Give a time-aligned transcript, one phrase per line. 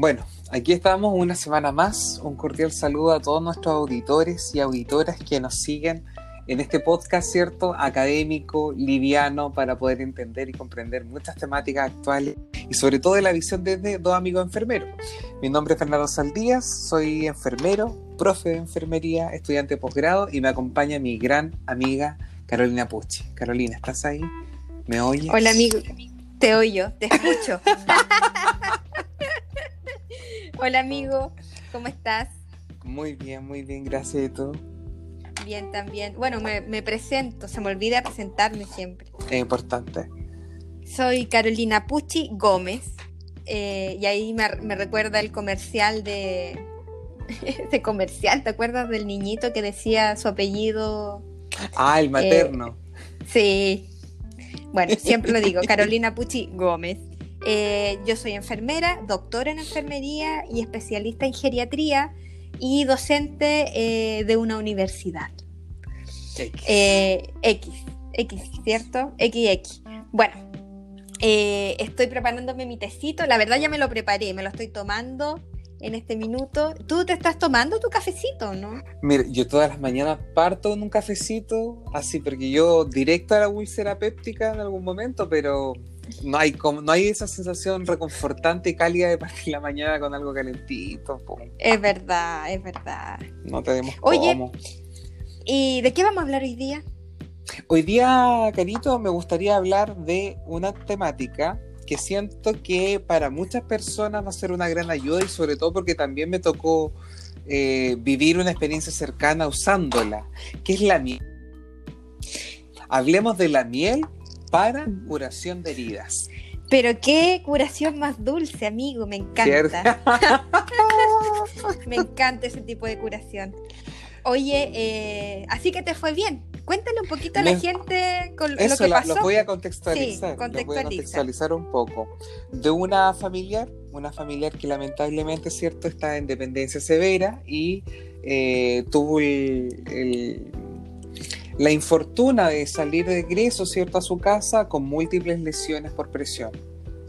[0.00, 2.22] Bueno, aquí estamos una semana más.
[2.24, 6.06] Un cordial saludo a todos nuestros auditores y auditoras que nos siguen
[6.46, 7.74] en este podcast, ¿cierto?
[7.78, 12.36] Académico, liviano, para poder entender y comprender muchas temáticas actuales
[12.70, 14.88] y sobre todo de la visión desde dos amigos enfermeros.
[15.42, 20.48] Mi nombre es Fernando Saldías, soy enfermero, profe de enfermería, estudiante de posgrado y me
[20.48, 23.24] acompaña mi gran amiga Carolina Pucci.
[23.34, 24.22] Carolina, ¿estás ahí?
[24.86, 25.28] ¿Me oyes?
[25.30, 25.78] Hola amigo,
[26.38, 27.60] te oyo, te escucho.
[30.62, 31.32] Hola amigo,
[31.72, 32.28] ¿cómo estás?
[32.84, 34.24] Muy bien, muy bien, gracias.
[34.24, 34.52] ¿Y tú?
[35.46, 36.14] Bien, también.
[36.16, 39.06] Bueno, me, presento, se me olvida presentarme siempre.
[39.30, 40.10] Es importante.
[40.84, 42.92] Soy Carolina Pucci Gómez,
[43.46, 46.62] eh, y ahí me, recuerda el comercial de...
[47.42, 51.22] ese comercial, ¿te acuerdas del niñito que decía su apellido?
[51.74, 52.76] Ah, el materno.
[52.98, 53.90] Eh, sí.
[54.74, 56.98] Bueno, siempre lo digo, Carolina Pucci Gómez.
[57.46, 62.14] Eh, yo soy enfermera, doctora en enfermería y especialista en geriatría
[62.58, 65.30] y docente eh, de una universidad.
[66.36, 66.62] X.
[66.68, 67.72] Eh, X,
[68.12, 69.12] X, ¿cierto?
[69.18, 69.82] XX.
[70.12, 70.34] Bueno,
[71.20, 73.26] estoy preparándome mi tecito.
[73.26, 75.40] La verdad ya me lo preparé, me lo estoy tomando
[75.80, 76.74] en este minuto.
[76.86, 78.82] ¿Tú te estás tomando tu cafecito, no?
[79.02, 83.48] Mira, yo todas las mañanas parto en un cafecito, así porque yo directo a la
[83.48, 85.74] úlcera péptica en algún momento, pero
[86.22, 90.14] no hay como, no hay esa sensación reconfortante y cálida de partir la mañana con
[90.14, 91.20] algo calentito.
[91.58, 93.18] Es verdad, es verdad.
[93.44, 94.36] No tenemos Oye,
[95.44, 96.82] ¿y de qué vamos a hablar hoy día?
[97.66, 104.24] Hoy día, Carito, me gustaría hablar de una temática que siento que para muchas personas
[104.24, 106.92] va a ser una gran ayuda y sobre todo porque también me tocó
[107.46, 110.28] eh, vivir una experiencia cercana usándola,
[110.62, 111.20] que es la miel.
[112.88, 114.06] Hablemos de la miel
[114.50, 116.28] para curación de heridas.
[116.68, 120.00] Pero qué curación más dulce, amigo, me encanta.
[121.86, 123.54] me encanta ese tipo de curación.
[124.22, 126.44] Oye, eh, así que te fue bien.
[126.64, 129.14] Cuéntale un poquito a la gente con lo que pasó.
[129.16, 130.36] lo voy a contextualizar.
[130.38, 132.16] Sí, voy a contextualizar un poco.
[132.52, 137.82] De una familiar, una familiar que lamentablemente, cierto, está en dependencia severa y
[138.22, 140.52] eh, tuvo el
[141.60, 146.52] la infortuna de salir de egreso, ¿cierto?, a su casa con múltiples lesiones por presión.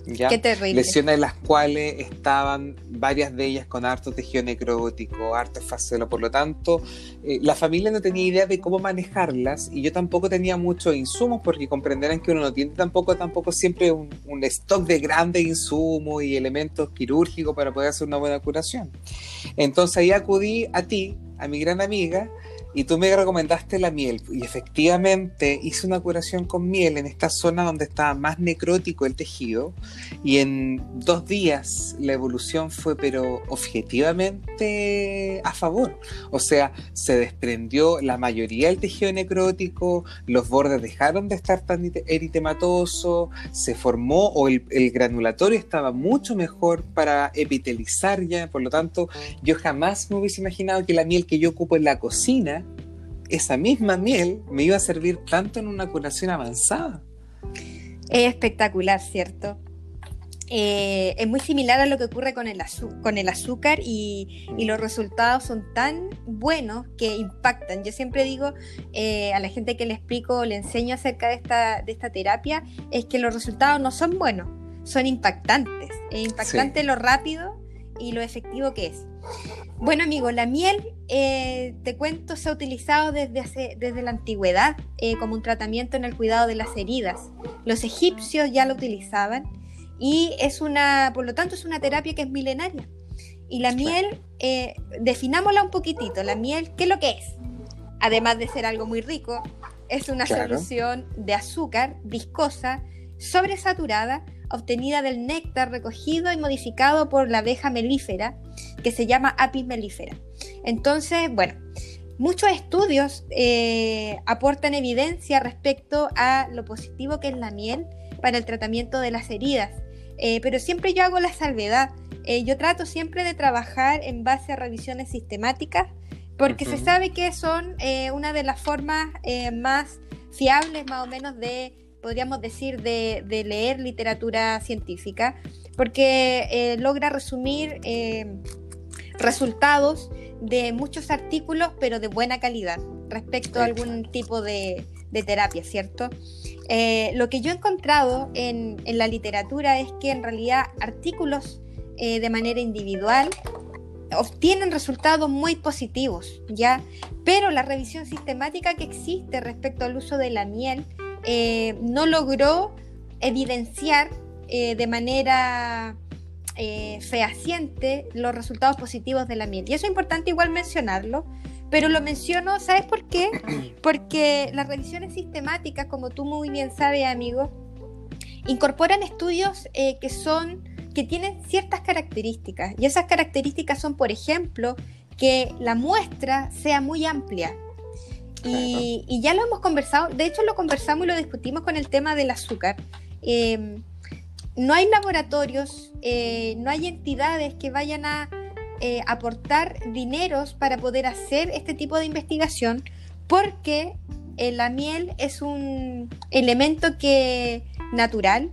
[0.06, 0.28] ¿ya?
[0.28, 0.73] Qué terrible.
[0.73, 6.29] Lesiones las cuales estaban varias de ellas con harto tejido necrótico, harto facelo, por lo
[6.29, 6.81] tanto,
[7.23, 11.40] eh, la familia no tenía idea de cómo manejarlas y yo tampoco tenía muchos insumos
[11.41, 16.23] porque comprenderán que uno no tiene tampoco, tampoco siempre un, un stock de grandes insumos
[16.23, 18.91] y elementos quirúrgicos para poder hacer una buena curación.
[19.56, 22.29] Entonces ahí acudí a ti, a mi gran amiga,
[22.73, 27.29] y tú me recomendaste la miel y efectivamente hice una curación con miel en esta
[27.29, 29.73] zona donde estaba más necrótico el tejido
[30.23, 35.99] y en dos días la evolución fue pero objetivamente a favor.
[36.29, 41.91] O sea, se desprendió la mayoría del tejido necrótico, los bordes dejaron de estar tan
[42.07, 48.69] eritematosos, se formó o el, el granulatorio estaba mucho mejor para epitelizar ya, por lo
[48.69, 49.09] tanto
[49.41, 52.60] yo jamás me hubiese imaginado que la miel que yo ocupo en la cocina
[53.31, 57.01] esa misma miel me iba a servir tanto en una curación avanzada.
[58.09, 59.57] Es espectacular, ¿cierto?
[60.53, 62.61] Eh, es muy similar a lo que ocurre con el,
[63.01, 67.85] con el azúcar y, los resultados son tan buenos que impactan.
[67.85, 68.53] Yo siempre digo
[68.91, 72.63] eh, a la gente que le explico, le enseño acerca de esta, de esta terapia,
[72.91, 74.49] es que los resultados no son buenos,
[74.83, 75.89] son impactantes.
[76.11, 77.60] Es impactante lo rápido
[78.01, 79.06] y lo efectivo que es.
[79.78, 85.17] Bueno, amigo, la miel, eh, te cuento, se ha utilizado desde, desde la antigüedad eh,
[85.17, 87.19] como un tratamiento en el cuidado de las heridas.
[87.66, 89.44] Los egipcios ya lo utilizaban
[90.00, 92.88] y es una, por lo tanto, es una terapia que es milenaria.
[93.50, 96.23] Y la miel, eh, definámosla un poquitito.
[96.23, 97.35] La miel, ¿qué es lo que es?
[98.00, 99.44] Además de ser algo muy rico,
[99.90, 102.84] es una solución de azúcar viscosa,
[103.20, 108.37] sobresaturada, obtenida del néctar recogido y modificado por la abeja melífera,
[108.83, 110.15] que se llama Apis melífera.
[110.63, 111.55] Entonces, bueno,
[112.17, 117.87] muchos estudios eh, aportan evidencia respecto a lo positivo que es la miel
[118.21, 119.71] para el tratamiento de las heridas,
[120.17, 121.91] eh, pero siempre yo hago la salvedad.
[122.23, 125.87] Eh, yo trato siempre de trabajar en base a revisiones sistemáticas,
[126.37, 127.75] porque se sabe que son
[128.13, 129.09] una de las formas
[129.53, 129.99] más
[130.31, 135.35] fiables, más o menos, de podríamos decir, de, leer literatura científica,
[135.77, 138.25] porque eh, logra resumir eh,
[139.17, 140.11] resultados
[140.41, 144.85] de muchos artículos, pero de buena calidad, respecto a algún tipo de,
[145.25, 146.09] terapia, ¿cierto?
[146.69, 151.61] Eh, lo que yo he encontrado en, la literatura es que en realidad artículos
[151.97, 153.29] eh, de manera individual
[154.17, 156.81] obtienen resultados muy positivos, ¿ya?
[157.23, 160.85] Pero la revisión sistemática que existe respecto al uso de la miel
[161.23, 162.76] eh, no logró
[163.20, 164.09] evidenciar
[164.47, 165.96] eh, de manera
[167.09, 169.66] fehaciente los resultados positivos de la miel.
[169.68, 171.26] Y eso es importante igual mencionarlo,
[171.72, 173.32] pero lo menciono, ¿sabes por qué?
[173.82, 177.52] Porque las revisiones sistemáticas, como tú muy bien sabes, amigo,
[178.46, 180.62] incorporan estudios que son
[180.94, 182.73] que tienen ciertas características.
[182.78, 184.76] Y esas características son, por ejemplo,
[185.18, 187.56] que la muestra sea muy amplia.
[188.43, 192.16] Y, ya lo hemos conversado, de hecho lo conversamos y lo discutimos con el tema
[192.16, 192.76] del azúcar.
[193.22, 193.84] Em,
[194.55, 198.29] no hay laboratorios, eh, no hay entidades que vayan a
[198.82, 202.84] eh, aportar dineros para poder hacer este tipo de investigación
[203.28, 203.93] porque
[204.38, 207.64] eh, la miel es un elemento que
[207.94, 208.52] natural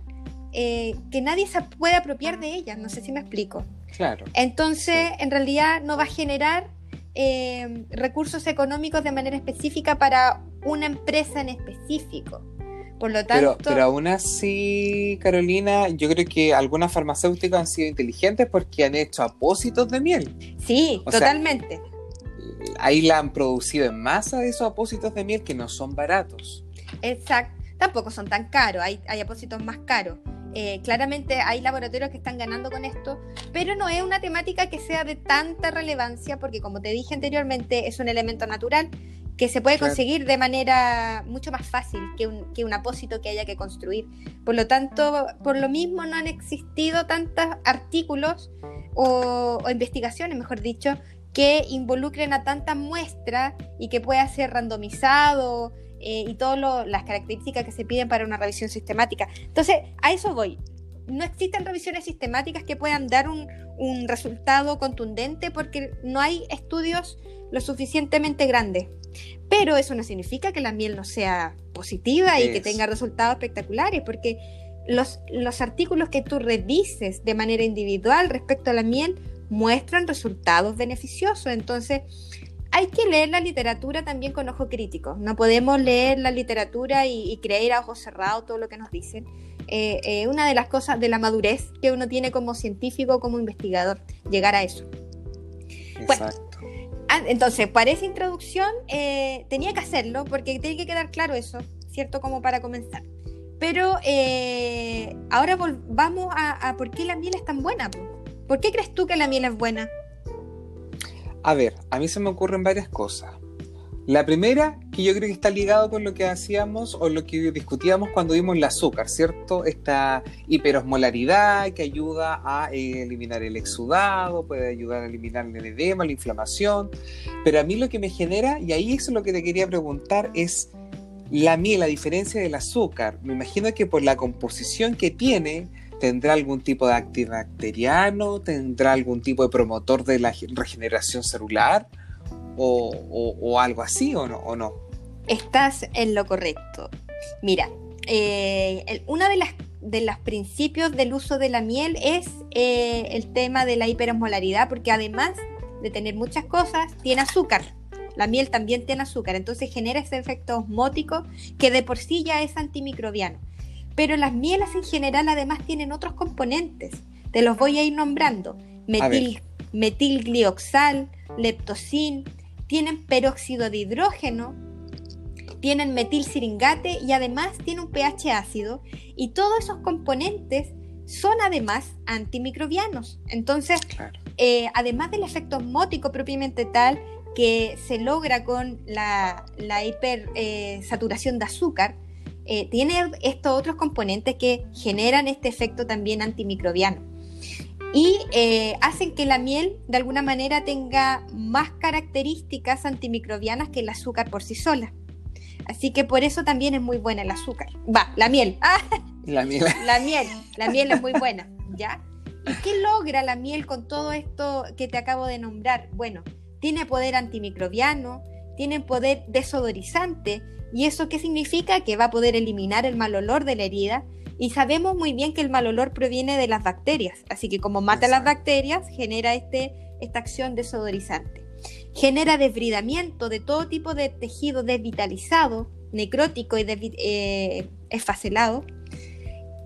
[0.51, 3.65] eh, que nadie se puede apropiar de ellas, no sé si me explico.
[3.95, 4.25] Claro.
[4.33, 6.67] Entonces, en realidad no va a generar
[7.21, 12.41] eh, recursos económicos de manera específica para una empresa en específico.
[12.97, 13.57] Por lo tanto.
[13.61, 19.23] Pero, aún así, Carolina, yo creo que algunas farmacéuticas han sido inteligentes porque han hecho
[19.23, 20.55] apósitos de miel.
[20.65, 21.81] Sí, totalmente.
[22.79, 26.63] ahí la han producido en masa de esos apósitos de miel que no son baratos.
[27.01, 27.53] Exacto.
[27.77, 30.19] Tampoco son tan caros, hay, hay apósitos más caros.
[30.53, 33.19] Eh, claramente hay laboratorios que están ganando con esto,
[33.53, 37.87] pero no es una temática que sea de tanta relevancia porque como te dije anteriormente
[37.87, 38.89] es un elemento natural
[39.39, 43.29] que se puede conseguir de manera mucho más fácil que un, que un apósito que
[43.29, 44.05] haya que construir.
[44.43, 48.51] Por lo tanto, por lo mismo no han existido tantos artículos
[48.95, 50.97] o, investigaciones, mejor dicho,
[51.33, 57.65] que involucren a tantas muestras y que pueda ser randomizado eh, y todas las características
[57.65, 59.27] que se piden para una revisión sistemática.
[59.41, 60.57] Entonces, a eso voy.
[61.07, 63.47] No existen revisiones sistemáticas que puedan dar un,
[64.07, 67.17] resultado contundente porque no hay estudios
[67.49, 68.87] lo suficientemente grandes.
[69.49, 74.01] Pero eso no significa que la miel no sea positiva y que tenga resultados espectaculares,
[74.05, 74.37] porque
[74.85, 79.17] los, los artículos que tú revises de manera individual respecto a la miel
[79.49, 81.47] muestran resultados beneficiosos.
[81.47, 82.01] Entonces,
[82.71, 85.15] hay que leer la literatura también con ojo crítico.
[85.19, 89.25] No podemos leer la literatura y, creer a ojos cerrados todo lo que nos dicen.
[89.67, 93.39] Eh, eh, una de las cosas de la madurez que uno tiene como científico, como
[93.39, 94.85] investigador, llegar a eso.
[95.99, 96.59] Exacto.
[97.07, 101.59] Ah, entonces, para esa introducción eh, tenía que hacerlo porque tiene que quedar claro eso,
[101.89, 102.21] ¿cierto?
[102.21, 103.03] Como para comenzar.
[103.59, 103.95] Pero
[105.31, 107.89] ahora vamos a, a, por qué la miel es tan buena.
[108.47, 109.89] ¿Por qué crees tú que la miel es buena?
[111.43, 113.35] A ver, a mí se me ocurren varias cosas.
[114.09, 117.51] La primera, que yo creo que está ligado con lo que hacíamos o lo que
[117.51, 119.65] discutíamos cuando vimos el azúcar, ¿cierto?
[119.65, 126.05] Esta hiperosmolaridad que ayuda a eh, eliminar el exudado, puede ayudar a eliminar el edema,
[126.05, 126.89] la inflamación.
[127.45, 129.67] Pero a mí lo que me genera, y ahí eso es lo que te quería
[129.67, 130.71] preguntar, es
[131.29, 133.19] la miel, la diferencia del azúcar.
[133.21, 135.67] Me imagino que por la composición que tiene,
[135.99, 138.41] ¿Tendrá algún tipo de antibacteriano?
[138.41, 141.87] ¿Tendrá algún tipo de promotor de la regeneración celular?
[142.57, 144.73] ¿O, algo así o no, o no?
[145.27, 146.89] Estás en lo correcto.
[147.41, 147.69] Mira,
[148.07, 149.49] eh, una de las
[149.81, 154.67] de los principios del uso de la miel es eh, el tema de la hiperosmolaridad,
[154.67, 155.31] porque además
[155.81, 157.63] de tener muchas cosas, tiene azúcar.
[158.15, 161.23] La miel también tiene azúcar, entonces genera ese efecto osmótico
[161.57, 163.39] que de por sí ya es antimicrobiano.
[163.99, 167.03] Pero las mielas en general además tienen otros componentes.
[167.33, 168.57] Te los voy a ir nombrando.
[168.87, 169.41] Metil,
[169.73, 172.23] metilglioxal, leptosin,
[172.67, 174.55] tienen peróxido de hidrógeno,
[175.59, 178.81] tienen metilciringate y además tiene un pH ácido.
[179.17, 180.69] Y todos esos componentes
[181.05, 183.19] son además antimicrobianos.
[183.27, 183.81] Entonces,
[184.37, 187.01] eh, además del efecto osmótico propiamente tal
[187.35, 191.97] que se logra con la, la hipersaturación eh, de azúcar,
[192.51, 197.01] eh, tiene estos otros componentes que generan este efecto también antimicrobiano
[197.93, 203.89] y eh, hacen que la miel de alguna manera tenga más características antimicrobianas que el
[203.89, 204.93] azúcar por sí sola.
[205.65, 207.69] Así que por eso también es muy buena el azúcar.
[207.87, 208.57] Va, la miel.
[208.63, 208.79] Ah,
[209.25, 209.65] la miel.
[209.85, 210.27] La miel.
[210.57, 212.03] La miel es muy buena, ¿ya?
[212.47, 215.89] ¿Y qué logra la miel con todo esto que te acabo de nombrar?
[215.93, 216.23] Bueno,
[216.59, 218.23] tiene poder antimicrobiano,
[218.57, 220.41] tiene poder desodorizante,
[220.73, 221.81] ¿Y eso qué significa?
[221.81, 224.05] Que va a poder eliminar el mal olor de la herida.
[224.37, 227.19] Y sabemos muy bien que el mal olor proviene de las bacterias.
[227.29, 231.43] Así que como mata las bacterias, genera este, esta acción desodorizante.
[231.93, 238.63] Genera desbridamiento de todo tipo de tejido desvitalizado, necrótico y eh, esfacelado.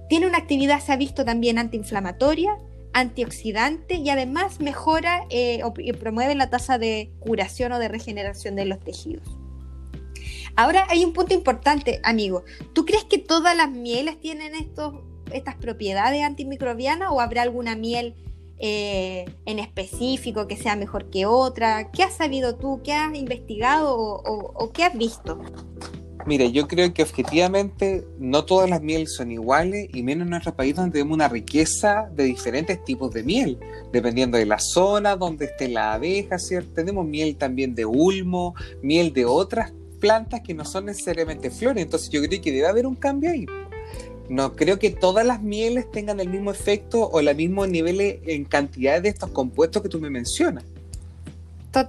[0.10, 2.58] Tiene una actividad, se ha visto también antiinflamatoria,
[2.94, 8.66] antioxidante y además mejora eh, y promueve la tasa de curación o de regeneración de
[8.66, 9.43] los tejidos.
[10.56, 12.44] Ahora hay un punto importante, amigo.
[12.74, 14.94] ¿Tú crees que todas las mieles tienen estos,
[15.32, 18.16] estas propiedades antimicrobianas o habrá alguna miel
[18.60, 21.90] eh, en específico que sea mejor que otra?
[21.92, 22.82] ¿Qué has sabido tú?
[22.84, 25.42] ¿Qué has investigado o, qué has visto?
[26.28, 30.56] Mire, yo creo que objetivamente no todas las mieles son iguales y menos en nuestro
[30.56, 33.60] país donde tenemos una riqueza de diferentes tipos de miel,
[33.92, 36.72] dependiendo de la zona donde esté la abeja, ¿cierto?
[36.76, 42.10] Tenemos miel también de ulmo, miel de otras plantas que no son necesariamente flores, entonces
[42.10, 43.46] yo creo que debe haber un cambio ahí
[44.30, 48.46] no creo que todas las mieles tengan el mismo efecto o el mismo nivel en
[48.46, 50.64] cantidad de estos compuestos que tú me mencionas.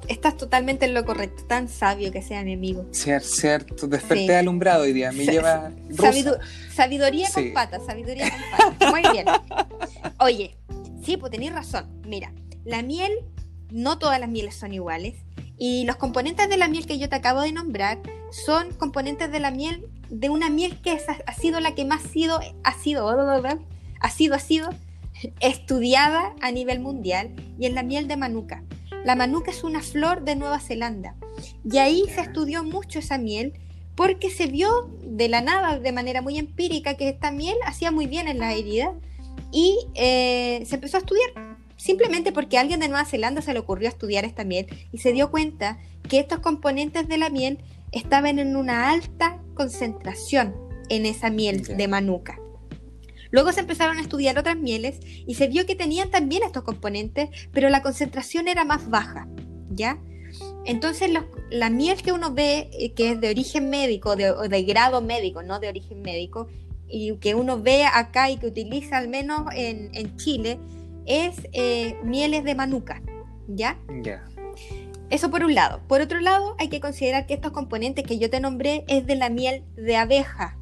[0.09, 2.87] Estás totalmente en lo correcto, tan sabio que sea mi amigo.
[2.91, 5.73] Cierto, cierto, desperté alumbrado hoy día, me lleva...
[6.75, 8.91] sabiduría con patas, sabiduría con patas.
[8.91, 9.27] Muy bien.
[10.21, 10.57] Oye,
[11.05, 11.87] sí, pues tenéis razón.
[12.07, 12.33] Mira,
[12.65, 13.13] la miel,
[13.71, 15.17] no todas las mieles son iguales.
[15.57, 19.41] Y los componentes de la miel que yo te acabo de nombrar son componentes de
[19.41, 23.09] la miel de una miel que ha sido la que más ha sido, ha sido,
[23.09, 24.71] ha sido, ha sido
[25.41, 28.63] estudiada a nivel mundial y es la miel de manuka.
[29.05, 31.15] La manuka es una flor de Nueva Zelanda.
[31.71, 33.55] Y ahí se estudió mucho esa miel
[33.95, 38.07] porque se vio de la nada, de manera muy empírica, que esta miel hacía muy
[38.07, 38.93] bien en la herida
[39.53, 41.54] y eh, se empezó a estudiar
[41.85, 45.13] simplemente porque a alguien de Nueva Zelanda se le ocurrió estudiar esta miel y se
[45.13, 47.59] dio cuenta que estos componentes de la miel
[47.93, 50.55] estaban en una alta concentración
[50.89, 52.41] en esa miel de manuka.
[53.31, 57.29] Luego se empezaron a estudiar otras mieles y se vio que tenían también estos componentes,
[57.53, 59.29] pero la concentración era más baja,
[59.69, 59.99] ¿ya?
[60.65, 61.11] Entonces
[61.51, 65.43] la miel que uno ve eh, que es de origen médico, de, de grado médico,
[65.43, 66.49] no de origen médico,
[66.89, 70.59] y que uno ve acá y que utiliza al menos en, Chile,
[71.07, 73.03] es eh, mieles de manuka,
[73.49, 73.79] ¿ya?
[74.03, 74.25] Ya.
[75.11, 75.81] Eso por un lado.
[75.87, 79.17] Por otro lado, hay que considerar que estos componentes que yo te nombré es de
[79.17, 80.57] la miel de abeja,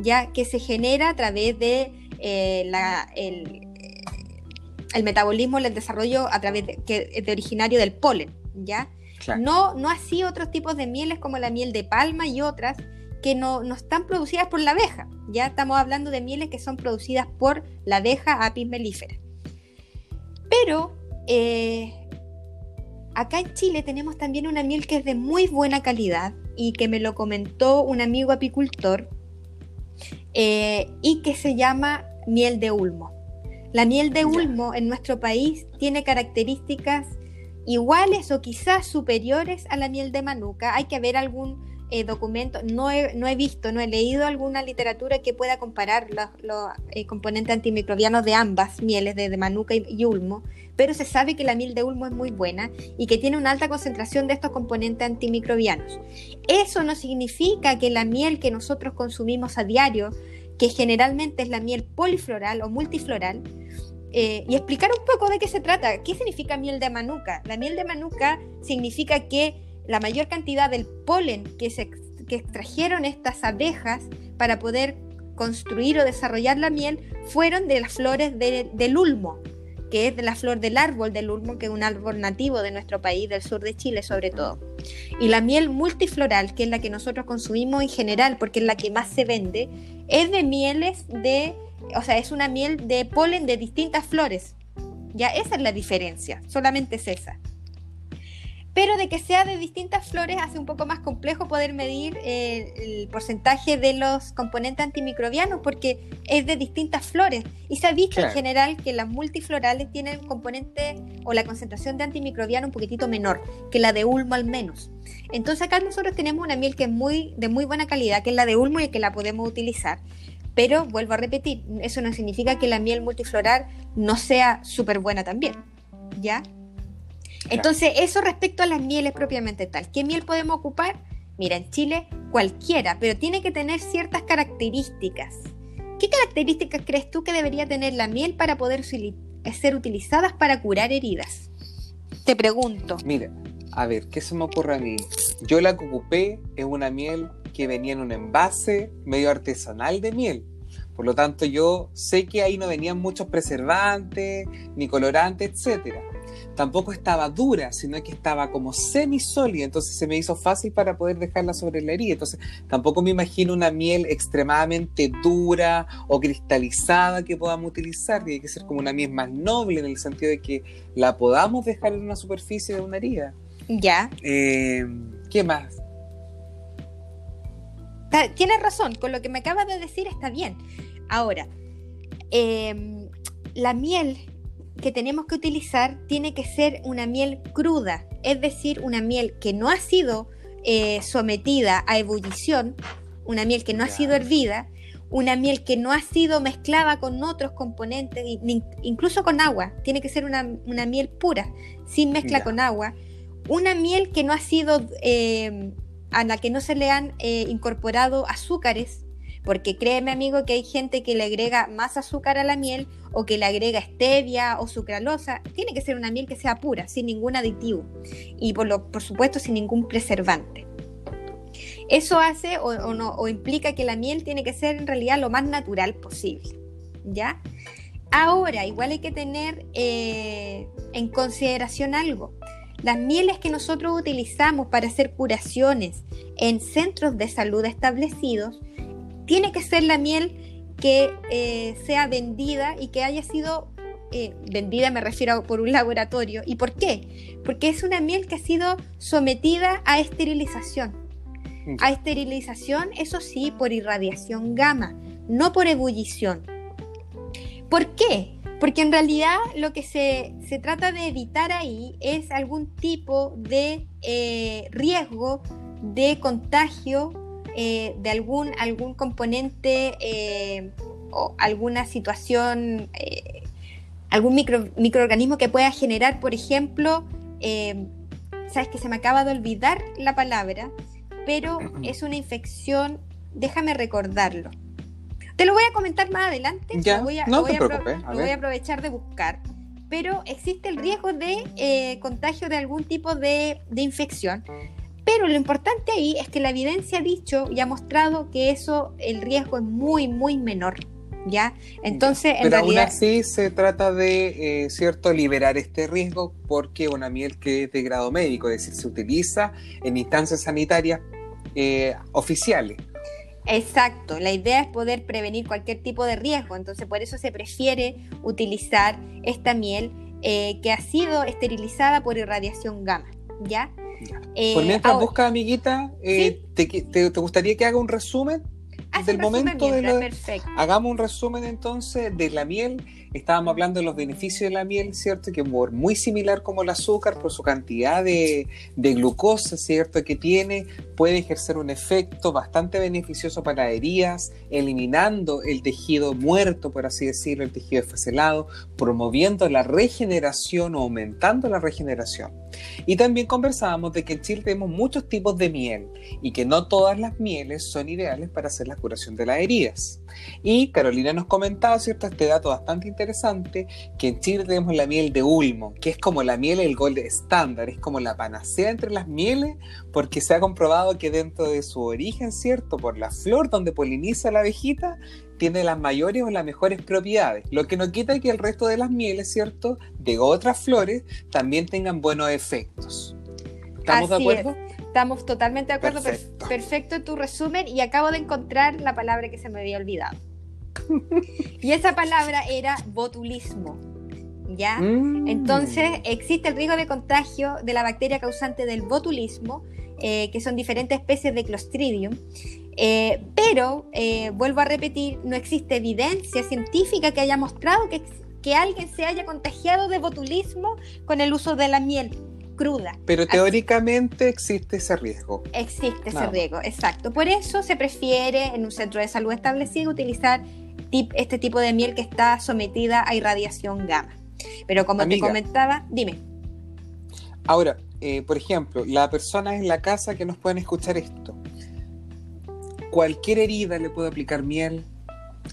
[0.00, 2.70] ya que se genera a través de eh,
[3.14, 8.90] el, metabolismo, el desarrollo a través de, que es de originario del polen, ¿ya?
[9.38, 12.76] No, no así otros tipos de mieles como la miel de palma y otras
[13.22, 15.08] que no, no, están producidas por la abeja.
[15.28, 19.16] Ya estamos hablando de mieles que son producidas por la abeja apis mellifera.
[20.50, 20.92] Pero
[21.26, 21.98] eh,
[23.18, 26.86] Acá en Chile tenemos también una miel que es de muy buena calidad y que
[26.86, 29.08] me lo comentó un amigo apicultor
[30.34, 33.10] eh, y que se llama miel de ulmo.
[33.72, 37.08] La miel de ulmo en nuestro país tiene características
[37.66, 40.76] iguales o quizás superiores a la miel de manuka.
[40.76, 44.62] Hay que ver algún eh, documento, no he, no he, visto, no he leído alguna
[44.62, 46.28] literatura que pueda comparar los,
[46.90, 50.42] eh, componentes antimicrobianos de ambas mieles, de, manuka y, ulmo,
[50.76, 53.50] pero se sabe que la miel de ulmo es muy buena y que tiene una
[53.50, 55.98] alta concentración de estos componentes antimicrobianos.
[56.46, 60.10] Eso no significa que la miel que nosotros consumimos a diario,
[60.58, 63.42] que generalmente es la miel polifloral o multifloral,
[64.12, 66.02] eh, y explicar un poco de qué se trata.
[66.02, 67.42] ¿Qué significa miel de manuka?
[67.44, 71.66] La miel de manuka significa que la mayor cantidad del polen que,
[72.30, 74.02] extrajeron estas abejas
[74.36, 74.96] para poder
[75.34, 79.38] construir o desarrollar la miel fueron de las flores del ulmo,
[79.90, 82.70] que es de la flor del árbol del ulmo, que es un árbol nativo de
[82.70, 84.60] nuestro país, del sur de Chile sobre todo.
[85.20, 88.76] Y la miel multifloral, que es la que nosotros consumimos en general, porque es la
[88.76, 89.70] que más se vende,
[90.08, 91.54] es de mieles de,
[91.96, 94.54] o sea, es una miel de polen de distintas flores.
[95.14, 97.38] Ya esa es la diferencia, solamente es esa
[98.78, 102.72] pero de que sea de distintas flores hace un poco más complejo poder medir eh,
[102.76, 108.20] el porcentaje de los componentes antimicrobianos porque es de distintas flores y se ha visto
[108.20, 110.94] en general que las multiflorales tienen componente
[111.24, 113.42] o la concentración de antimicrobiano un poquitito menor
[113.72, 114.92] que la de ulmo al menos.
[115.32, 118.36] Entonces acá nosotros tenemos una miel que es muy de muy buena calidad, que es
[118.36, 119.98] la de ulmo y que la podemos utilizar.
[120.54, 123.66] Pero vuelvo a repetir, eso no significa que la miel multifloral
[123.96, 125.56] no sea súper buena también.
[126.20, 126.44] ¿Ya?
[127.50, 129.90] Entonces, eso respecto a las mieles propiamente tal.
[129.90, 131.02] ¿Qué miel podemos ocupar?
[131.38, 135.34] Mira, en Chile cualquiera, pero tiene que tener ciertas características.
[135.98, 140.92] ¿Qué características crees tú que debería tener la miel para poder ser utilizadas para curar
[140.92, 141.50] heridas?
[142.24, 142.96] Te pregunto.
[143.04, 143.32] Mira,
[143.72, 144.96] a ver, ¿qué se me ocurre a mí?
[145.42, 150.12] Yo la que ocupé es una miel que venía en un envase medio artesanal de
[150.12, 150.44] miel.
[150.94, 156.02] Por lo tanto, yo sé que ahí no venían muchos preservantes, ni colorantes, etcétera
[156.58, 161.16] tampoco estaba dura, sino que estaba como semisólida, entonces se me hizo fácil para poder
[161.16, 162.14] dejarla sobre la herida.
[162.14, 168.48] Entonces tampoco me imagino una miel extremadamente dura o cristalizada que podamos utilizar, tiene que
[168.48, 170.64] ser como una miel más noble en el sentido de que
[170.96, 173.34] la podamos dejar en una superficie de una herida.
[173.68, 174.10] Ya.
[174.20, 174.84] Eh,
[175.30, 175.76] ¿Qué más?
[178.34, 180.58] Tienes razón, con lo que me acabas de decir está bien.
[181.08, 181.46] Ahora,
[182.32, 183.08] em,
[183.54, 184.18] la miel
[184.80, 189.52] que tenemos que utilizar tiene que ser una miel cruda, es decir, una miel que
[189.52, 190.28] no ha sido
[190.64, 192.76] eh, sometida a ebullición,
[193.24, 194.68] una miel que no ha sido hervida,
[195.10, 198.24] una miel que no ha sido mezclada con otros componentes,
[198.82, 200.44] incluso con agua, tiene que ser una,
[200.86, 201.52] miel pura,
[201.86, 202.94] sin mezcla con agua,
[203.48, 205.74] una miel que no ha sido, em,
[206.10, 209.06] a la que no se le han eh, incorporado azúcares,
[209.48, 213.24] porque créeme amigo que hay gente que le agrega más azúcar a la miel o
[213.24, 215.40] que le agrega stevia o sucralosa.
[215.54, 217.82] Tiene que ser una miel que sea pura, sin ningún aditivo
[218.38, 220.66] y por, supuesto sin ningún preservante.
[221.88, 225.94] Eso hace o implica que la miel tiene que ser en realidad lo más natural
[225.94, 226.50] posible.
[227.06, 227.40] ¿Ya?
[228.10, 232.34] Ahora, igual hay que tener eh, en consideración algo.
[232.82, 236.04] Las mieles que nosotros utilizamos para hacer curaciones
[236.36, 238.60] en centros de salud establecidos
[239.28, 243.68] tiene que ser la miel que eh, sea vendida y que haya sido
[244.10, 246.42] eh, vendida, me refiero por un laboratorio.
[246.46, 247.38] ¿Y por qué?
[247.44, 250.96] Porque es una miel que ha sido sometida a esterilización.
[251.80, 256.42] A esterilización, eso sí, por irradiación gamma, no por ebullición.
[257.68, 258.38] ¿Por qué?
[258.58, 264.68] Porque en realidad lo que se, trata de evitar ahí es algún tipo de eh,
[264.70, 265.42] riesgo
[265.82, 267.27] de contagio
[267.60, 270.70] eh, de algún, algún componente eh,
[271.10, 273.42] o alguna situación, eh,
[274.10, 277.04] algún microorganismo que pueda generar, por ejemplo,
[278.48, 280.70] sabes que se me acaba de olvidar la palabra,
[281.26, 283.00] pero es una infección,
[283.34, 284.52] déjame recordarlo.
[285.34, 288.34] Te lo voy a comentar más adelante, ya, voy a, no voy, a, voy a
[288.36, 289.40] aprovechar de buscar.
[289.90, 294.44] Pero existe el riesgo de contagio de algún tipo de, de, infección.
[295.18, 298.94] Pero lo importante ahí es que la evidencia ha dicho y ha mostrado que eso,
[298.98, 300.76] el riesgo es muy, muy menor.
[301.26, 301.54] ¿Ya?
[301.82, 307.10] Entonces, en Pero aún así se trata de, eh, ¿cierto?, liberar este riesgo porque una
[307.10, 309.52] miel que es de grado médico, es decir, se utiliza
[309.82, 311.00] en instancias sanitarias
[311.56, 312.76] eh, oficiales.
[313.44, 317.96] Exacto, la idea es poder prevenir cualquier tipo de riesgo, entonces por eso se prefiere
[318.22, 319.90] utilizar esta miel
[320.22, 323.10] eh, que ha sido esterilizada por irradiación gamma,
[323.42, 323.70] ¿ya?
[324.34, 328.42] Eh, por mientras busca, amiguita, eh, te, gustaría que haga un resumen
[329.04, 330.10] del momento de la...
[330.56, 334.94] Hagamos un resumen entonces de la miel estábamos hablando de los beneficios de la miel,
[334.94, 335.32] ¿cierto?
[335.32, 340.02] Que es muy similar como el azúcar por su cantidad de, glucosa, ¿cierto?
[340.04, 340.66] Que tiene,
[340.96, 347.44] puede ejercer un efecto bastante beneficioso para heridas, eliminando el tejido muerto, por así decirlo,
[347.44, 352.32] el tejido desfacelado, promoviendo la regeneración o aumentando la regeneración.
[352.86, 355.88] Y también conversábamos de que en Chile tenemos muchos tipos de miel
[356.22, 360.00] y que no todas las mieles son ideales para hacer la curación de las heridas.
[360.42, 362.06] Y Carolina nos comentaba, ¿cierto?
[362.06, 362.97] Este dato bastante interesante,
[363.98, 366.98] que en Chile tenemos la miel de Ulmo, que es como la miel el gold
[366.98, 369.56] estándar, es como la panacea entre las mieles,
[369.92, 372.76] porque se ha comprobado que dentro de su origen, ¿cierto?
[372.76, 374.98] Por la flor donde poliniza la abejita,
[375.38, 378.76] tiene las mayores o las mejores propiedades, lo que no quita que el resto de
[378.76, 379.78] las mieles, ¿cierto?
[379.98, 383.16] De otras flores también tengan buenos efectos.
[383.78, 384.56] ¿Estamos de acuerdo?
[384.78, 386.02] Estamos totalmente de acuerdo.
[386.48, 387.02] Perfecto.
[387.02, 390.18] tu resumen y acabo de encontrar la palabra que se me había olvidado.
[391.60, 393.78] y esa palabra era botulismo.
[394.50, 394.78] ¿Ya?
[394.78, 395.28] Mm.
[395.28, 399.62] Entonces existe el riesgo de contagio de la bacteria causante del botulismo,
[400.00, 402.16] eh, que son diferentes especies de Clostridium.
[402.76, 408.02] Eh, pero, eh, vuelvo a repetir, no existe evidencia científica que haya mostrado que,
[408.40, 412.16] que alguien se haya contagiado de botulismo con el uso de la miel
[412.58, 412.98] cruda.
[413.06, 415.42] Pero teóricamente existe ese riesgo.
[415.54, 417.12] Existe ese riesgo, exacto.
[417.12, 420.42] Por eso se prefiere en un centro de salud establecido utilizar
[420.90, 424.16] este tipo de miel que está sometida a irradiación gamma.
[424.66, 426.18] Pero como te comentaba, dime.
[427.46, 431.34] Ahora, eh, por ejemplo, la persona en la casa que nos pueden escuchar esto,
[432.90, 434.84] cualquier herida le puede aplicar miel,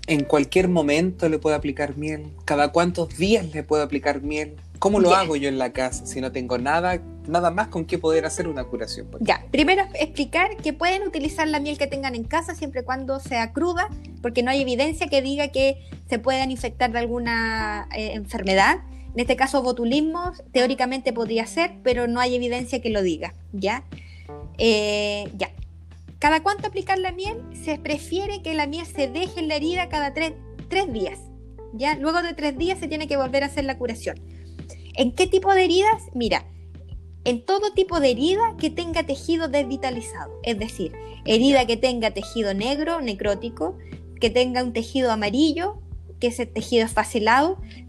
[0.07, 4.55] en cualquier momento le puede aplicar miel, cada cuántos días le puede aplicar miel.
[4.79, 7.97] ¿Cómo lo hago yo en la casa si no tengo nada, nada más con qué
[7.97, 9.07] poder hacer una curación?
[9.19, 13.19] Ya, primero explicar que pueden utilizar la miel que tengan en casa siempre y cuando
[13.19, 13.89] sea cruda,
[14.21, 15.77] porque no hay evidencia que diga que
[16.09, 18.77] se puedan infectar de alguna eh, enfermedad.
[19.13, 23.83] En este caso, botulismo teóricamente podría ser, pero no hay evidencia que lo diga, ¿ya?
[24.57, 25.51] Eh, ya.
[26.19, 27.37] ¿Cada cuánto aplicar la miel?
[27.63, 30.33] Se prefiere que la miel se deje en la herida cada tres,
[30.91, 31.19] días,
[31.73, 31.95] ¿ya?
[31.95, 34.19] Luego de tres días se tiene que volver a hacer la curación.
[34.95, 36.01] ¿En qué tipo de heridas?
[36.13, 36.45] Mira,
[37.25, 40.93] en todo tipo de herida que tenga tejido desvitalizado, es decir,
[41.25, 43.77] herida que tenga tejido negro, necrótico,
[44.21, 45.81] que tenga un tejido amarillo,
[46.19, 46.93] que ese tejido es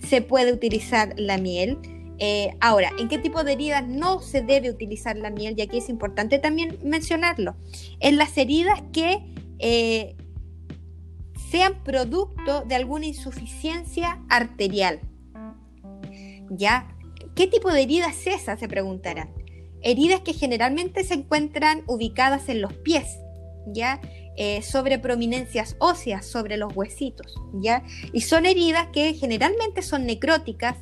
[0.08, 1.78] se puede utilizar la miel.
[2.18, 5.54] Eh, ahora, ¿en qué tipo de heridas no se debe utilizar la miel?
[5.56, 7.56] Y aquí es importante también mencionarlo.
[8.00, 9.22] En las heridas que
[9.58, 10.16] eh,
[11.50, 15.00] sean producto de alguna insuficiencia arterial.
[16.48, 16.95] ¿Ya?
[17.34, 18.56] ¿Qué tipo de herida es esa?
[18.56, 19.30] Se preguntarán.
[19.82, 23.18] Heridas que generalmente se encuentran ubicadas en los pies,
[23.66, 24.00] ¿ya?
[24.36, 27.82] Eh, sobre prominencias óseas, sobre los huesitos, ¿ya?
[28.12, 30.76] Y son heridas que generalmente son necróticas,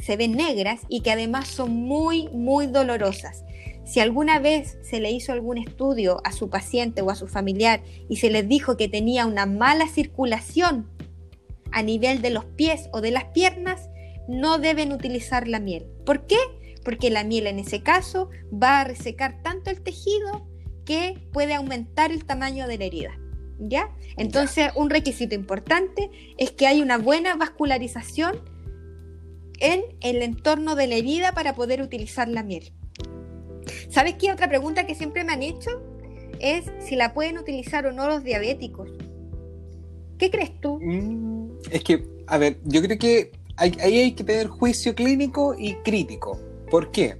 [0.00, 3.44] se ven negras y que además son muy, muy dolorosas.
[3.84, 7.82] Si alguna vez se le hizo algún estudio a su paciente o a su familiar
[8.08, 10.90] y se les dijo que tenía una mala circulación
[11.70, 13.88] a nivel de los pies o de las piernas,
[14.28, 15.86] no deben utilizar la miel.
[16.04, 16.36] ¿Por qué?
[16.84, 20.46] Porque la miel en ese caso va a resecar tanto el tejido
[20.84, 23.18] que puede aumentar el tamaño de la herida.
[23.58, 23.90] ¿Ya?
[24.16, 28.42] Entonces, un requisito importante es que hay una buena vascularización
[29.60, 32.72] en el entorno de la herida para poder utilizar la miel.
[33.88, 34.30] ¿Sabes qué?
[34.30, 35.70] Otra pregunta que siempre me han hecho
[36.38, 38.90] es si la pueden utilizar o no los diabéticos.
[40.18, 40.78] ¿Qué crees tú?
[40.80, 45.74] Mm, es que, a ver, yo creo que ahí hay que tener juicio clínico y
[45.76, 46.40] crítico.
[46.70, 47.16] ¿Por qué?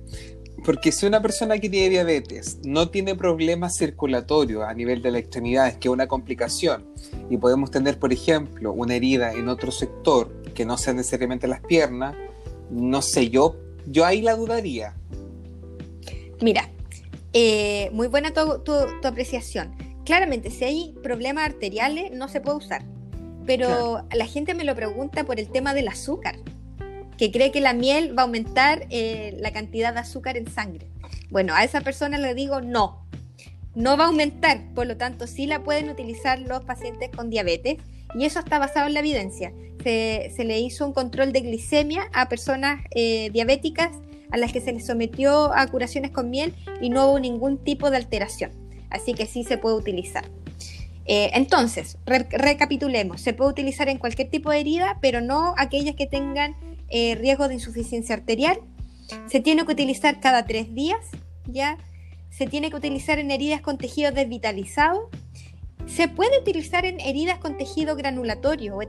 [0.65, 5.21] Porque si una persona que tiene diabetes no tiene problemas circulatorios a nivel de las
[5.21, 6.85] extremidades, que es una complicación,
[7.31, 11.61] y podemos tener, por ejemplo, una herida en otro sector que no sea necesariamente las
[11.61, 12.17] piernas,
[12.71, 14.95] no sé, yo, yo ahí la dudaría.
[16.41, 16.69] Mira,
[17.33, 18.73] eh, muy buena tu, tu,
[19.05, 19.77] apreciación.
[20.05, 22.96] Claramente, si hay problemas arteriales, no se puede usar
[23.47, 26.37] pero la gente me lo pregunta por el tema del azúcar,
[27.17, 30.89] que cree que la miel va a aumentar eh, la cantidad de azúcar en sangre.
[31.31, 33.07] Bueno, a esa persona le digo no,
[33.75, 37.77] no va a aumentar, por lo tanto sí la pueden utilizar los pacientes con diabetes
[38.15, 39.53] y eso está basado en la evidencia.
[39.83, 43.91] Se, le hizo un control de glicemia a personas eh, diabéticas
[44.33, 47.89] a las que se les sometió a curaciones con miel y no hubo ningún tipo
[47.91, 48.51] de alteración.
[48.91, 50.25] Así que sí se puede utilizar.
[51.09, 56.07] Eh, entonces, recapitulemos, se puede utilizar en cualquier tipo de herida, pero no aquellas que
[56.07, 56.57] tengan
[56.89, 58.59] eh, riesgo de insuficiencia arterial.
[59.27, 60.99] Se tiene que utilizar cada tres días,
[61.47, 61.79] ¿ya?
[62.31, 65.09] Se tiene que utilizar en heridas con tejido desvitalizado.
[65.87, 68.81] Se puede utilizar en heridas con tejido granulatorio o,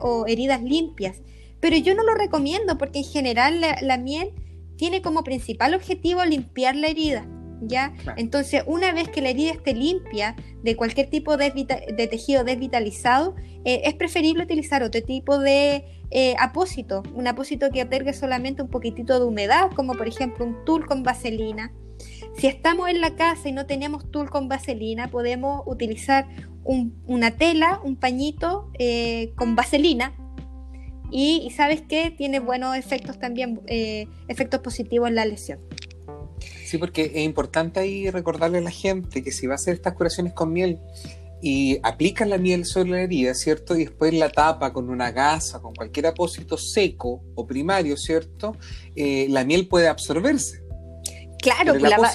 [0.00, 1.22] o heridas limpias,
[1.60, 4.32] pero yo no lo recomiendo porque en general la miel
[4.76, 7.26] tiene como principal objetivo limpiar la herida.
[7.62, 7.94] ¿Ya?
[8.16, 11.50] Entonces, una vez que la herida esté limpia de cualquier tipo de,
[12.10, 18.12] tejido desvitalizado, eh, es preferible utilizar otro tipo de eh, apósito, un apósito que otorgue
[18.12, 21.72] solamente un poquitito de humedad, como por ejemplo un tul con vaselina.
[22.36, 26.26] Si estamos en la casa y no tenemos tul con vaselina, podemos utilizar
[26.64, 30.14] una tela, un pañito eh, con vaselina,
[31.10, 33.60] y, sabes que tiene buenos efectos también,
[34.26, 35.60] efectos positivos en la lesión.
[36.74, 39.94] Sí, porque es importante ahí recordarle a la gente que si va a hacer estas
[39.94, 40.80] curaciones con miel
[41.40, 43.76] y aplica la miel sobre la herida, ¿cierto?
[43.76, 48.56] Y después la tapa con una gasa, con cualquier apósito seco o primario, ¿cierto?
[48.96, 50.64] Eh, la miel puede absorberse.
[51.38, 52.10] Claro, la va,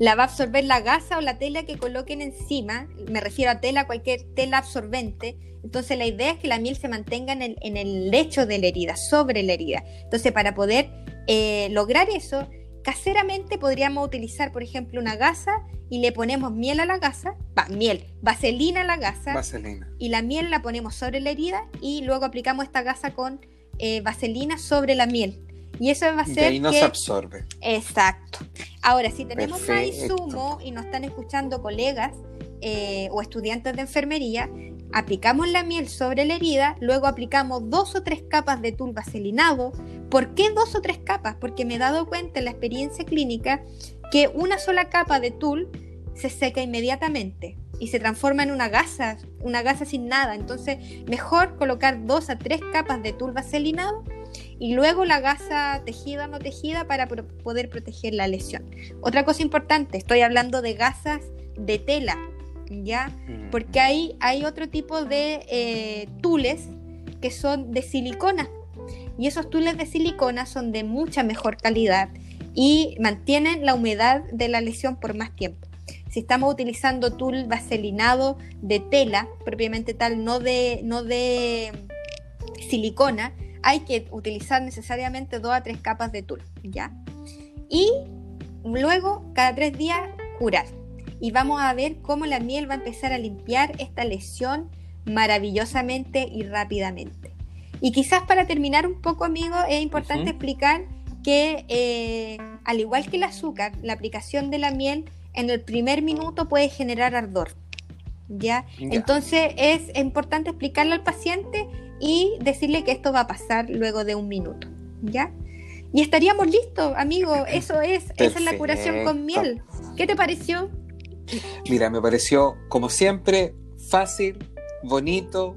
[0.00, 2.88] la va, a absorber la gasa o la tela que coloquen encima.
[3.08, 5.38] Me refiero a tela, cualquier tela absorbente.
[5.62, 8.58] Entonces la idea es que la miel se mantenga en el, en el lecho de
[8.58, 9.84] la herida, sobre la herida.
[10.02, 10.90] Entonces para poder
[11.28, 12.48] eh, lograr eso,
[12.82, 15.52] Caseramente podríamos utilizar, por ejemplo, una gasa
[15.90, 19.34] y le ponemos miel a la gasa, va, miel, vaselina a la gasa.
[19.34, 19.92] Vaselina.
[19.98, 23.40] Y la miel la ponemos sobre la herida y luego aplicamos esta gasa con
[23.78, 25.42] eh, vaselina sobre la miel.
[25.78, 26.52] Y eso va a ser.
[26.52, 27.46] Y no se absorbe.
[27.62, 28.40] Exacto.
[28.82, 32.12] Ahora, si tenemos más insumo y nos están escuchando colegas
[32.60, 34.50] eh, o estudiantes de enfermería,
[34.92, 39.72] aplicamos la miel sobre la herida, luego aplicamos dos o tres capas de tul vaselinado.
[40.10, 41.36] ¿Por qué dos o tres capas?
[41.40, 43.62] Porque me he dado cuenta en la experiencia clínica
[44.10, 45.68] que una sola capa de tul
[46.14, 50.34] se seca inmediatamente y se transforma en una gasa, una gasa sin nada.
[50.34, 54.04] Entonces, mejor colocar dos a tres capas de tul vaselinado
[54.58, 58.64] y luego la gasa tejida o no tejida para poder proteger la lesión.
[59.00, 61.22] Otra cosa importante, estoy hablando de gasas
[61.56, 62.18] de tela,
[62.68, 63.16] ¿ya?
[63.50, 66.68] Porque hay, hay otro tipo de eh, tules
[67.20, 68.48] que son de silicona.
[69.20, 72.08] Y esos tules de silicona son de mucha mejor calidad
[72.54, 75.68] y mantienen la humedad de la lesión por más tiempo.
[76.08, 81.70] Si estamos utilizando tul vaselinado de tela, propiamente tal, no de, no de
[82.66, 86.90] silicona, hay que utilizar necesariamente dos a tres capas de tul, ¿ya?
[87.68, 87.92] Y
[88.64, 90.00] luego, cada tres días,
[90.38, 90.64] curar.
[91.20, 94.70] Y vamos a ver cómo la miel va a empezar a limpiar esta lesión
[95.04, 97.29] maravillosamente y rápidamente.
[97.80, 100.84] Y quizás para terminar un poco, amigo, es importante explicar
[101.22, 106.02] que eh, al igual que el azúcar, la aplicación de la miel en el primer
[106.02, 107.52] minuto puede generar ardor.
[108.28, 108.66] ¿ya?
[108.78, 111.66] Entonces es importante explicarle al paciente
[112.00, 114.68] y decirle que esto va a pasar luego de un minuto.
[115.02, 115.32] ¿ya?
[115.92, 117.34] Y estaríamos listos, amigo.
[117.48, 119.62] Eso es, esa es la curación con miel.
[119.96, 120.70] ¿Qué te pareció?
[121.68, 123.54] Mira, me pareció, como siempre,
[123.88, 124.38] fácil,
[124.82, 125.56] bonito,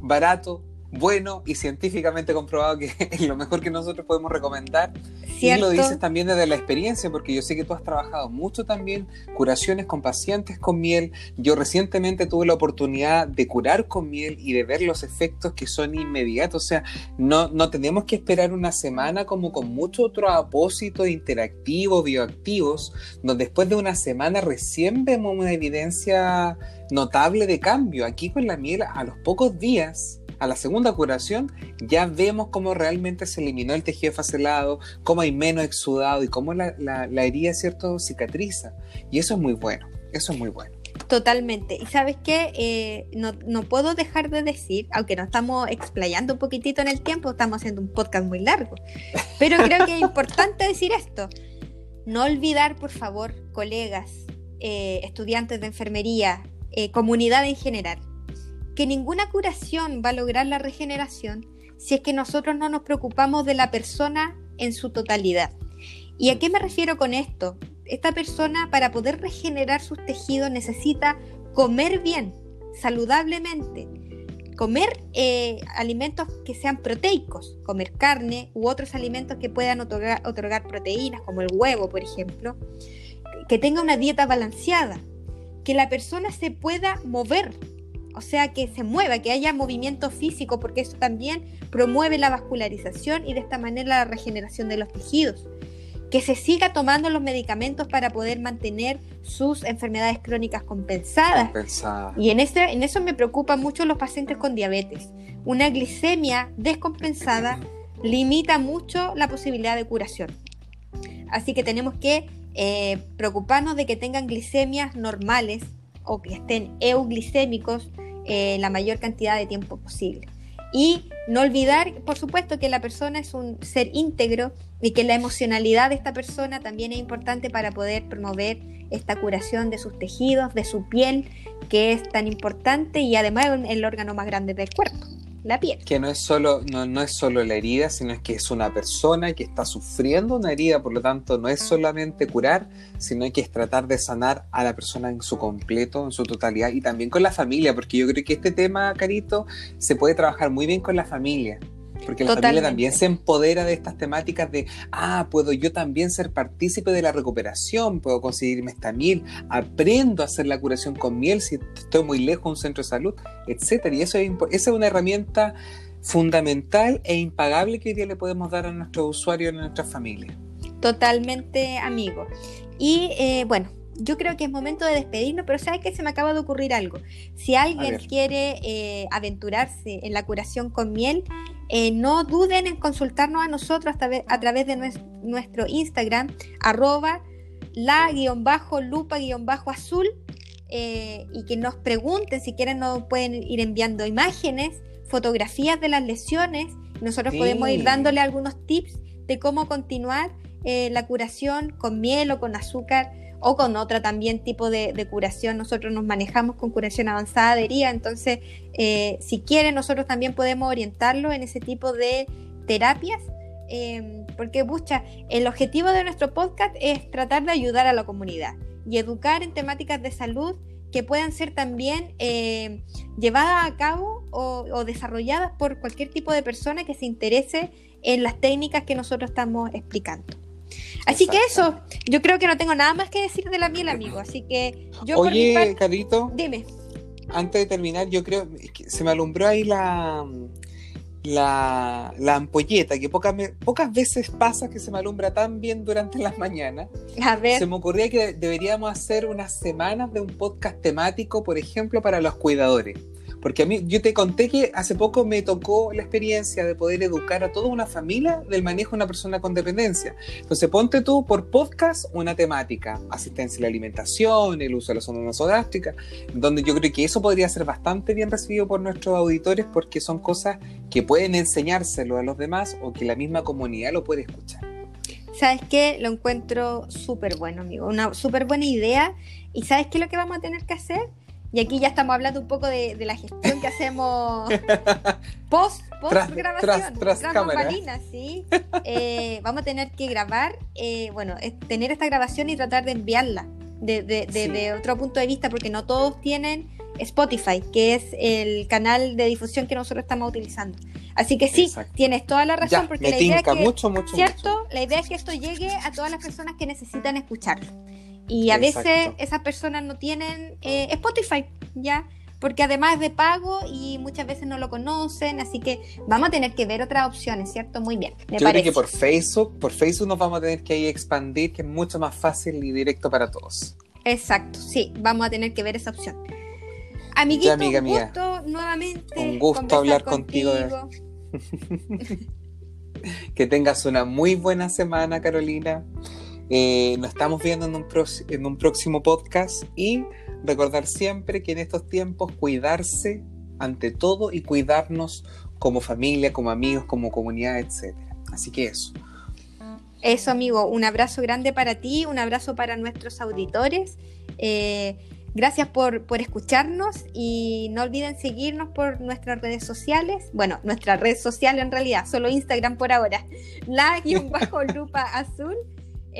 [0.00, 4.92] barato, bueno y científicamente comprobado que es lo mejor que nosotros podemos recomendar.
[5.40, 8.64] Y lo dices también desde la experiencia, porque yo sé que tú has trabajado mucho
[8.64, 11.12] también curaciones con pacientes con miel.
[11.36, 15.68] Yo recientemente tuve la oportunidad de curar con miel y de ver los efectos que
[15.68, 16.64] son inmediatos.
[16.64, 16.82] O sea,
[17.18, 23.44] no, no tenemos que esperar una semana como con muchos otros apósitos interactivos, bioactivos, donde
[23.44, 26.58] después de una semana recién vemos una evidencia
[26.90, 28.04] notable de cambio.
[28.04, 32.74] Aquí con la miel, a los pocos días, a la segunda curación ya vemos cómo
[32.74, 36.74] realmente se eliminó el tejido facelado, cómo hay menos exudado y cómo la,
[37.24, 38.72] herida, ¿cierto?, cicatriza.
[39.10, 40.72] Y eso es muy bueno, eso es muy bueno.
[41.06, 41.76] Totalmente.
[41.80, 46.38] Y sabes qué, eh, no, no, puedo dejar de decir, aunque nos estamos explayando un
[46.38, 48.74] poquitito en el tiempo, estamos haciendo un podcast muy largo,
[49.38, 51.28] pero creo que es importante decir esto.
[52.04, 54.10] No olvidar, por favor, colegas,
[54.60, 57.98] eh, estudiantes de enfermería, eh, comunidad en general,
[58.78, 61.44] que ninguna curación va a lograr la regeneración
[61.78, 65.50] si es que nosotros no nos preocupamos de la persona en su totalidad.
[66.16, 67.58] ¿Y a qué me refiero con esto?
[67.86, 71.18] Esta persona para poder regenerar sus tejidos necesita
[71.54, 72.32] comer bien,
[72.80, 73.88] saludablemente,
[74.56, 80.68] comer eh, alimentos que sean proteicos, comer carne u otros alimentos que puedan otorgar, otorgar
[80.68, 82.56] proteínas, como el huevo, por ejemplo,
[83.48, 85.00] que tenga una dieta balanceada,
[85.64, 87.58] que la persona se pueda mover,
[88.14, 93.26] o sea, que se mueva, que haya movimiento físico, porque eso también promueve la vascularización
[93.26, 95.46] y de esta manera la regeneración de los tejidos.
[96.10, 101.50] Que se siga tomando los medicamentos para poder mantener sus enfermedades crónicas compensadas.
[102.16, 105.10] Y en, ese, en eso me preocupan mucho los pacientes con diabetes.
[105.44, 107.60] Una glicemia descompensada
[108.02, 110.30] limita mucho la posibilidad de curación.
[111.30, 115.62] Así que tenemos que eh, preocuparnos de que tengan glicemias normales
[116.08, 117.90] o que estén euglicémicos
[118.24, 120.28] eh, la mayor cantidad de tiempo posible.
[120.72, 125.14] Y no olvidar, por supuesto, que la persona es un ser íntegro y que la
[125.14, 128.58] emocionalidad de esta persona también es importante para poder promover
[128.90, 131.28] esta curación de sus tejidos, de su piel,
[131.68, 135.78] que es tan importante y además el órgano más grande del cuerpo la piel.
[135.84, 138.72] Que no es solo, no, no es solo la herida, sino es que es una
[138.72, 143.40] persona que está sufriendo una herida, por lo tanto no es solamente curar, sino que
[143.40, 147.10] es tratar de sanar a la persona en su completo, en su totalidad, y también
[147.10, 149.46] con la familia, porque yo creo que este tema, Carito,
[149.78, 151.58] se puede trabajar muy bien con la familia.
[152.08, 156.32] Porque la familia también se empodera de estas temáticas de, ah, puedo yo también ser
[156.32, 161.42] partícipe de la recuperación, puedo conseguirme esta miel, aprendo a hacer la curación con miel
[161.42, 163.14] si estoy muy lejos de un centro de salud,
[163.46, 163.94] etcétera.
[163.94, 165.52] Y eso es, esa es una herramienta
[166.00, 169.90] fundamental e impagable que hoy día le podemos dar a nuestros usuarios y a nuestras
[169.90, 170.34] familias.
[170.80, 172.26] Totalmente, amigo.
[172.78, 173.68] Y eh, bueno,
[173.98, 176.72] yo creo que es momento de despedirnos, pero ¿sabes que Se me acaba de ocurrir
[176.72, 176.98] algo.
[177.34, 181.24] Si alguien quiere eh, aventurarse en la curación con miel,
[181.68, 184.76] eh, no duden en consultarnos a nosotros a, través de
[185.22, 186.28] nuestro Instagram,
[186.60, 187.22] arroba
[187.74, 188.46] la-lupa-azul,
[190.70, 196.02] eh, y que nos pregunten, si quieren nos pueden ir enviando imágenes, fotografías de las
[196.02, 196.66] lesiones,
[197.00, 200.30] nosotros podemos ir dándole algunos tips de cómo continuar
[200.64, 205.56] la curación con miel o con azúcar o con otra también tipo de, curación.
[205.56, 208.40] Nosotros nos manejamos con curación avanzada de herida, entonces
[208.74, 212.26] eh, si quieren nosotros también podemos orientarlo en ese tipo de
[212.66, 213.22] terapias.
[213.70, 218.54] Em, porque, pucha, el objetivo de nuestro podcast es tratar de ayudar a la comunidad
[218.88, 220.56] y educar en temáticas de salud
[220.90, 222.82] que puedan ser también em,
[223.18, 227.70] llevadas a cabo o, o, desarrolladas por cualquier tipo de persona que se interese
[228.02, 230.47] en las técnicas que nosotros estamos explicando.
[231.06, 233.88] Así que eso, yo creo que no tengo nada más que decir de la miel,
[233.88, 234.18] amigo.
[234.18, 236.64] Así que yo Oye, por mi Carito, dime.
[237.30, 240.26] Antes de terminar, yo creo que se me alumbró ahí la,
[241.22, 246.18] la, la ampolleta, que pocas, pocas veces pasa que se me alumbra tan bien durante
[246.18, 246.88] las mañanas.
[247.22, 251.58] A ver, Se me ocurría que deberíamos hacer unas semanas de un podcast temático, por
[251.58, 252.98] ejemplo, para los cuidadores.
[253.40, 257.02] Porque a mí, yo te conté que hace poco me tocó la experiencia de poder
[257.02, 260.16] educar a toda una familia del manejo de una persona con dependencia.
[260.40, 265.00] Entonces, ponte tú por podcast una temática, asistencia a la alimentación, el uso de la
[265.00, 265.94] zona nasogástrica,
[266.34, 270.18] donde yo creo que eso podría ser bastante bien recibido por nuestros auditores porque son
[270.18, 270.58] cosas
[270.90, 274.68] que pueden enseñárselo a los demás o que la misma comunidad lo puede escuchar.
[275.38, 275.98] ¿sabes qué?
[276.00, 277.86] Lo encuentro súper bueno, amigo.
[277.86, 279.14] Una súper buena idea.
[279.52, 281.00] ¿Y sabes qué es lo que vamos a tener que hacer?
[281.52, 284.50] Y aquí ya estamos hablando un poco de, de la gestión que hacemos
[285.48, 287.70] post, post Tras- grabación, tras- tras cámara.
[288.10, 288.44] ¿sí?
[288.84, 292.92] Eh, vamos a tener que grabar, eh, bueno, es tener esta grabación y tratar de
[292.92, 293.46] enviarla
[293.80, 294.50] de, de- de- Sí.
[294.50, 299.24] de otro punto de vista, porque no todos tienen Spotify, que es el canal de
[299.26, 300.76] difusión que nosotros estamos utilizando.
[301.14, 301.92] Así que sí, Exacto.
[301.94, 304.66] tienes toda la razón, Ya, porque la idea es que mucho, mucho, ¿Cierto?
[304.70, 307.66] La idea es que esto llegue a todas las personas que necesitan escucharlo.
[308.28, 308.88] Y a Exacto.
[308.88, 312.06] veces esas personas no tienen eh, Spotify, ¿ya?
[312.38, 316.30] Porque además es de pago y muchas veces no lo conocen, así que vamos a
[316.30, 317.80] tener que ver otras opciones, ¿cierto?
[317.80, 318.62] Muy bien, me Yo parece.
[318.62, 321.68] creo que por Facebook, por Facebook nos vamos a tener que ahí expandir, que es
[321.68, 323.76] mucho más fácil y directo para todos.
[324.04, 326.16] Exacto, sí, vamos a tener que ver esa opción.
[327.16, 329.18] Amiguito, Ya, amiga un gusto nuevamente.
[329.20, 330.52] Un gusto hablar contigo.
[333.34, 335.84] Que tengas una muy buena semana, Carolina.
[336.50, 337.74] Eh, nos estamos viendo en
[338.46, 340.04] un, próximo podcast y
[340.44, 343.22] recordar siempre que en estos tiempos cuidarse
[343.58, 345.24] ante todo y cuidarnos
[345.58, 347.94] como familia, como amigos, como comunidad, etc.
[348.32, 348.92] Así que eso.
[350.00, 353.98] Eso, amigo, un abrazo grande para ti, un abrazo para nuestros auditores.
[354.38, 354.96] Eh,
[355.34, 360.30] gracias por, por escucharnos y no olviden seguirnos por nuestras redes sociales.
[360.32, 363.26] Bueno, nuestra red social en realidad, solo Instagram por ahora.
[363.66, 365.56] La guion bajo lupa azul.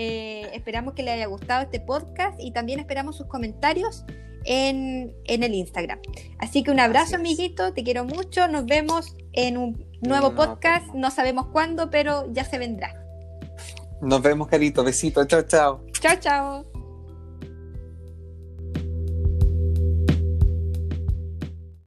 [0.01, 4.05] Eh, esperamos que les haya gustado este podcast y también esperamos sus comentarios
[4.45, 5.99] en, en el Instagram.
[6.39, 8.47] Así que un abrazo, amiguito, te quiero mucho.
[8.47, 10.85] Nos vemos en un nuevo No, podcast.
[10.87, 11.01] pues no.
[11.09, 12.95] No sabemos cuándo, pero ya se vendrá.
[14.01, 14.85] Nos vemos, Carito.
[14.85, 15.27] Besitos.
[15.27, 15.85] Chao, chao.
[16.01, 16.78] Chao, chao.